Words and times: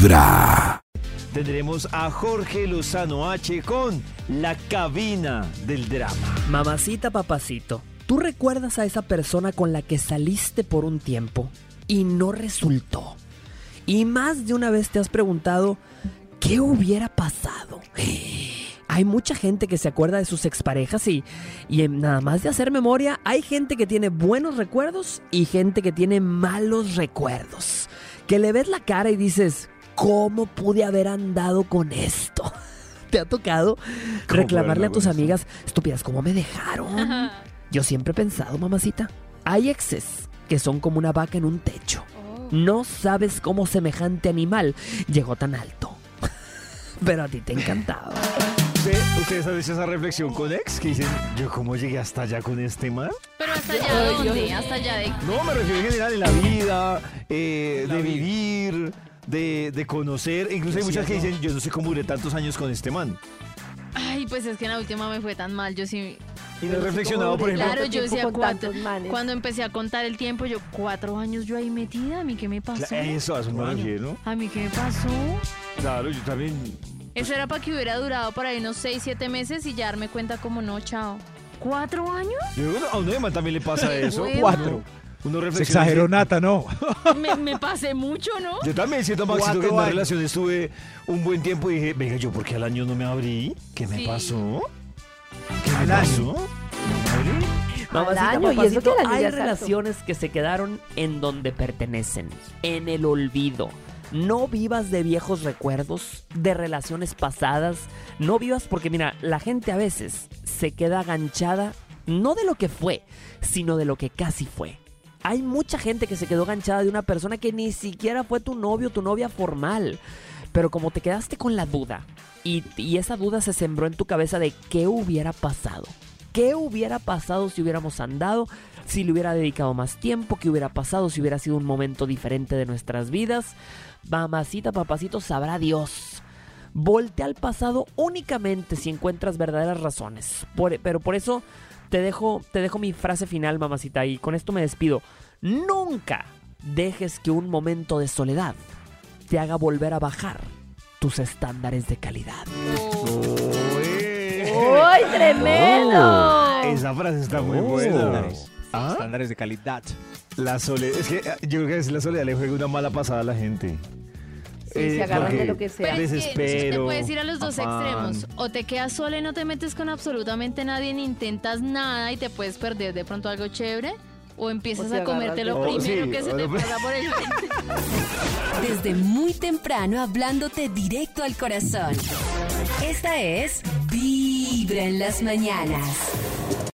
Vibra. 0.00 0.82
Tendremos 1.34 1.86
a 1.92 2.10
Jorge 2.10 2.66
Lozano 2.66 3.30
H 3.30 3.60
con 3.62 4.02
La 4.28 4.56
Cabina 4.56 5.46
del 5.66 5.90
Drama. 5.90 6.14
Mamacita, 6.48 7.10
papacito, 7.10 7.82
¿tú 8.06 8.18
recuerdas 8.18 8.78
a 8.78 8.86
esa 8.86 9.02
persona 9.02 9.52
con 9.52 9.74
la 9.74 9.82
que 9.82 9.98
saliste 9.98 10.64
por 10.64 10.86
un 10.86 11.00
tiempo 11.00 11.50
y 11.86 12.04
no 12.04 12.32
resultó? 12.32 13.14
Y 13.84 14.06
más 14.06 14.46
de 14.46 14.54
una 14.54 14.70
vez 14.70 14.88
te 14.88 15.00
has 15.00 15.10
preguntado, 15.10 15.76
¿qué 16.40 16.60
hubiera 16.60 17.08
pasado? 17.14 17.82
Hay 18.88 19.04
mucha 19.04 19.34
gente 19.34 19.66
que 19.66 19.76
se 19.76 19.88
acuerda 19.88 20.16
de 20.16 20.24
sus 20.24 20.46
exparejas 20.46 21.06
y, 21.08 21.24
y 21.68 21.82
en 21.82 22.00
nada 22.00 22.22
más 22.22 22.42
de 22.42 22.48
hacer 22.48 22.72
memoria, 22.72 23.20
hay 23.22 23.40
gente 23.40 23.76
que 23.76 23.86
tiene 23.86 24.08
buenos 24.08 24.56
recuerdos 24.56 25.22
y 25.30 25.44
gente 25.44 25.80
que 25.80 25.92
tiene 25.92 26.20
malos 26.20 26.96
recuerdos. 26.96 27.88
Que 28.26 28.40
le 28.40 28.50
ves 28.50 28.66
la 28.66 28.80
cara 28.80 29.10
y 29.10 29.16
dices, 29.16 29.70
¿cómo 30.00 30.46
pude 30.46 30.82
haber 30.84 31.08
andado 31.08 31.64
con 31.64 31.92
esto? 31.92 32.50
¿Te 33.10 33.20
ha 33.20 33.26
tocado 33.26 33.76
reclamarle 34.28 34.86
a 34.86 34.90
tus 34.90 35.06
amigas, 35.06 35.46
estúpidas, 35.66 36.02
cómo 36.02 36.22
me 36.22 36.32
dejaron? 36.32 37.30
Yo 37.70 37.82
siempre 37.82 38.12
he 38.12 38.14
pensado, 38.14 38.56
mamacita, 38.56 39.10
hay 39.44 39.68
exes 39.68 40.28
que 40.48 40.58
son 40.58 40.80
como 40.80 40.96
una 40.98 41.12
vaca 41.12 41.36
en 41.36 41.44
un 41.44 41.58
techo. 41.58 42.02
No 42.50 42.82
sabes 42.84 43.40
cómo 43.42 43.66
semejante 43.66 44.28
animal 44.30 44.74
llegó 45.06 45.36
tan 45.36 45.54
alto. 45.54 45.94
Pero 47.04 47.24
a 47.24 47.28
ti 47.28 47.40
te 47.42 47.52
encantaba. 47.52 48.10
¿Usted- 48.76 49.18
¿Ustedes 49.20 49.46
han 49.46 49.58
hecho 49.60 49.72
esa 49.74 49.84
reflexión 49.86 50.32
con 50.32 50.50
ex? 50.52 50.80
Que 50.80 50.88
dicen, 50.88 51.06
¿yo 51.36 51.50
cómo 51.50 51.76
llegué 51.76 51.98
hasta 51.98 52.22
allá 52.22 52.40
con 52.40 52.58
este 52.58 52.90
man? 52.90 53.10
Pero 53.36 53.52
hasta 53.52 53.72
allá 53.74 53.94
de 54.00 54.06
dónde? 54.14 54.52
Hasta 54.54 54.74
allá 54.76 54.96
de. 54.96 55.08
No, 55.26 55.44
me 55.44 55.52
refiero 55.52 55.78
en 55.80 55.84
general 55.86 56.12
en 56.14 56.20
la 56.20 56.30
vida, 56.30 57.00
eh, 57.28 57.86
de 57.88 58.02
vivir, 58.02 58.92
de, 59.30 59.72
de 59.72 59.86
conocer. 59.86 60.50
Incluso 60.52 60.78
hay 60.78 60.84
muchas 60.84 61.06
que 61.06 61.14
dicen, 61.14 61.40
yo 61.40 61.52
no 61.52 61.60
sé 61.60 61.70
cómo 61.70 61.88
duré 61.88 62.04
tantos 62.04 62.34
años 62.34 62.56
con 62.58 62.70
este 62.70 62.90
man. 62.90 63.18
Ay, 63.94 64.26
pues 64.28 64.44
es 64.46 64.56
que 64.56 64.66
en 64.66 64.72
la 64.72 64.78
última 64.78 65.08
me 65.08 65.20
fue 65.20 65.34
tan 65.34 65.52
mal. 65.52 65.74
Yo 65.74 65.86
sí. 65.86 66.16
Y 66.62 66.66
no 66.66 66.74
he 66.76 66.80
reflexionado, 66.80 67.38
por 67.38 67.48
ejemplo, 67.48 67.72
Claro, 67.72 67.86
yo 67.86 68.02
decía 68.02 68.28
cuatro. 68.30 68.70
Cuando 69.08 69.32
empecé 69.32 69.62
a 69.62 69.70
contar 69.70 70.04
el 70.04 70.16
tiempo, 70.16 70.46
yo 70.46 70.58
cuatro 70.70 71.18
años 71.18 71.46
yo 71.46 71.56
ahí 71.56 71.70
metida. 71.70 72.20
¿A 72.20 72.24
mí 72.24 72.36
qué 72.36 72.48
me 72.48 72.60
pasó? 72.60 72.94
eso, 72.94 73.34
a 73.34 73.40
eso 73.40 73.50
me 73.52 73.64
refiero. 73.64 74.16
¿A 74.24 74.36
mí 74.36 74.48
qué 74.48 74.64
me 74.64 74.70
pasó? 74.70 75.08
Claro, 75.78 76.10
yo 76.10 76.20
también. 76.20 76.54
Eso 77.14 77.34
era 77.34 77.46
para 77.46 77.60
que 77.60 77.72
hubiera 77.72 77.96
durado 77.96 78.30
por 78.32 78.46
ahí 78.46 78.58
unos 78.58 78.76
seis, 78.76 79.02
siete 79.02 79.28
meses 79.28 79.66
y 79.66 79.74
ya 79.74 79.86
darme 79.86 80.08
cuenta 80.08 80.36
como 80.36 80.62
no, 80.62 80.78
chao. 80.80 81.18
¿Cuatro 81.58 82.12
años? 82.12 82.34
Yo 82.56 82.72
digo, 82.72 82.86
a 82.92 82.98
uno 82.98 83.10
de 83.10 83.18
man 83.18 83.32
también 83.32 83.54
le 83.54 83.60
pasa 83.60 83.94
eso. 83.94 84.26
Cuatro. 84.38 84.82
Uno 85.24 85.52
Se 85.52 85.62
exageró 85.62 86.02
dice, 86.02 86.10
Nata, 86.10 86.40
¿no? 86.40 86.64
Me, 87.16 87.36
me 87.36 87.58
pasé 87.58 87.92
mucho, 87.94 88.30
¿no? 88.40 88.62
Yo 88.64 88.74
también 88.74 89.04
siento, 89.04 89.26
Maxito, 89.26 89.60
que 89.60 89.66
en 89.66 89.72
una 89.74 89.82
años. 89.82 89.94
relación 89.94 90.22
estuve 90.24 90.70
un 91.06 91.22
buen 91.22 91.42
tiempo 91.42 91.70
y 91.70 91.74
dije, 91.74 91.92
venga, 91.92 92.16
¿yo 92.16 92.30
por 92.30 92.44
qué 92.44 92.54
al 92.56 92.64
año 92.64 92.84
no 92.86 92.94
me 92.94 93.04
abrí? 93.04 93.54
¿Qué 93.74 93.86
me 93.86 93.98
Sí. 93.98 94.06
pasó? 94.06 94.62
¿Qué 95.64 95.70
me 95.72 95.76
Al 95.76 95.90
año. 95.92 96.00
pasó? 96.08 96.22
¿No 96.22 97.24
me 97.24 97.30
abrí? 97.30 97.46
Mamacita, 97.92 98.30
año, 98.30 98.52
y 98.52 98.66
eso 98.66 98.80
que 98.82 98.90
hay 99.06 99.28
relaciones 99.30 99.96
que 100.04 100.14
se 100.14 100.28
quedaron 100.30 100.80
en 100.96 101.20
donde 101.20 101.52
pertenecen, 101.52 102.28
en 102.62 102.88
el 102.88 103.04
olvido. 103.04 103.68
No 104.12 104.48
vivas 104.48 104.90
de 104.90 105.02
viejos 105.02 105.42
recuerdos, 105.42 106.24
de 106.34 106.54
relaciones 106.54 107.14
pasadas. 107.14 107.76
No 108.18 108.38
vivas 108.38 108.64
porque, 108.68 108.90
mira, 108.90 109.14
la 109.22 109.38
gente 109.38 109.70
a 109.70 109.76
veces 109.76 110.28
se 110.44 110.72
queda 110.72 111.00
aganchada 111.00 111.72
no 112.06 112.34
de 112.34 112.44
lo 112.44 112.54
que 112.56 112.68
fue, 112.68 113.02
sino 113.40 113.76
de 113.76 113.84
lo 113.84 113.94
que 113.96 114.10
casi 114.10 114.46
fue. 114.46 114.78
Hay 115.22 115.42
mucha 115.42 115.78
gente 115.78 116.06
que 116.06 116.16
se 116.16 116.26
quedó 116.26 116.44
aganchada 116.44 116.82
de 116.82 116.88
una 116.88 117.02
persona 117.02 117.36
que 117.36 117.52
ni 117.52 117.72
siquiera 117.72 118.24
fue 118.24 118.40
tu 118.40 118.54
novio, 118.54 118.90
tu 118.90 119.02
novia 119.02 119.28
formal. 119.28 119.98
Pero 120.52 120.70
como 120.70 120.90
te 120.90 121.00
quedaste 121.00 121.36
con 121.36 121.56
la 121.56 121.66
duda 121.66 122.04
y, 122.42 122.64
esa 122.96 123.16
duda 123.16 123.40
se 123.40 123.52
sembró 123.52 123.86
en 123.86 123.94
tu 123.94 124.06
cabeza 124.06 124.38
de 124.38 124.52
qué 124.70 124.86
hubiera 124.86 125.32
pasado. 125.32 125.84
¿Qué 126.32 126.54
hubiera 126.54 126.98
pasado 126.98 127.48
si 127.50 127.60
hubiéramos 127.60 128.00
andado? 128.00 128.48
Si 128.86 129.04
le 129.04 129.12
hubiera 129.12 129.34
dedicado 129.34 129.74
más 129.74 129.96
tiempo, 129.96 130.36
¿qué 130.36 130.48
hubiera 130.48 130.68
pasado 130.68 131.10
si 131.10 131.20
hubiera 131.20 131.38
sido 131.38 131.56
un 131.56 131.64
momento 131.64 132.06
diferente 132.06 132.56
de 132.56 132.66
nuestras 132.66 133.10
vidas? 133.10 133.54
Mamacita, 134.08 134.72
papacito, 134.72 135.20
sabrá 135.20 135.58
Dios. 135.58 136.22
Voltea 136.72 137.26
al 137.26 137.34
pasado 137.34 137.86
únicamente 137.96 138.76
si 138.76 138.90
encuentras 138.90 139.38
verdaderas 139.38 139.80
razones. 139.80 140.46
Pero 140.82 141.00
por 141.00 141.14
eso 141.14 141.42
te 141.90 142.00
dejo, 142.00 142.40
te 142.52 142.60
dejo 142.60 142.78
mi 142.78 142.92
frase 142.94 143.26
final, 143.26 143.58
mamacita, 143.58 144.06
y 144.06 144.16
con 144.18 144.34
esto 144.34 144.52
me 144.52 144.62
despido. 144.62 145.02
Nunca 145.42 146.24
dejes 146.62 147.18
que 147.20 147.30
un 147.30 147.48
momento 147.50 147.98
de 147.98 148.08
soledad 148.08 148.54
te 149.28 149.38
haga 149.38 149.56
volver 149.56 149.92
a 149.94 149.98
bajar 149.98 150.40
tus 150.98 151.18
estándares 151.18 151.86
de 151.88 151.96
calidad. 151.96 152.46
¡Uy, 154.52 155.10
tremendo! 155.14 156.60
Esa 156.64 156.94
frase 156.94 157.20
está 157.20 157.40
muy 157.42 157.58
Oh. 157.58 157.62
buena. 157.62 157.96
Estándares. 157.96 158.50
¿Ah? 158.72 158.88
Estándares 158.92 159.28
de 159.28 159.36
calidad. 159.36 159.82
La 160.36 160.58
soledad, 160.58 160.98
es 160.98 161.08
que 161.08 161.16
eh, 161.18 161.22
yo 161.42 161.60
creo 161.60 161.66
que 161.68 161.78
es 161.78 161.90
la 161.90 162.00
soledad 162.00 162.24
le 162.24 162.34
juega 162.34 162.52
una 162.52 162.68
mala 162.68 162.90
pasada 162.90 163.20
a 163.20 163.24
la 163.24 163.34
gente. 163.34 163.78
Sí, 164.72 164.90
se 164.90 165.02
agarran 165.02 165.36
de 165.36 165.44
lo 165.46 165.56
que 165.56 165.68
sea. 165.68 165.94
Pero 165.96 166.02
es 166.16 166.26
que 166.26 166.70
te 166.70 166.78
puedes 166.78 167.08
ir 167.10 167.18
a 167.18 167.24
los 167.24 167.38
dos 167.40 167.58
afán. 167.58 167.86
extremos. 167.86 168.26
O 168.36 168.48
te 168.50 168.64
quedas 168.64 168.92
sola 168.92 169.18
y 169.18 169.22
no 169.22 169.32
te 169.32 169.44
metes 169.44 169.74
con 169.74 169.88
absolutamente 169.88 170.64
nadie 170.64 170.94
ni 170.94 171.04
intentas 171.04 171.60
nada 171.60 172.12
y 172.12 172.16
te 172.16 172.30
puedes 172.30 172.56
perder 172.58 172.94
de 172.94 173.04
pronto 173.04 173.28
algo 173.28 173.48
chévere. 173.48 173.94
O 174.36 174.48
empiezas 174.48 174.90
O 174.90 174.94
a 174.94 175.04
comerte 175.04 175.44
lo 175.44 175.60
primero 175.60 175.78
Oh, 175.78 176.04
sí, 176.06 176.10
que 176.10 176.22
se 176.22 176.32
te 176.32 176.48
pasa 176.48 176.76
por 176.82 176.92
el 176.94 177.10
frente. 177.10 177.48
Desde 178.68 178.94
muy 178.94 179.34
temprano 179.34 180.00
hablándote 180.00 180.68
directo 180.70 181.22
al 181.22 181.36
corazón. 181.36 181.94
Esta 182.82 183.20
es 183.20 183.60
Vibra 183.90 184.84
en 184.84 184.98
las 184.98 185.20
mañanas. 185.22 186.39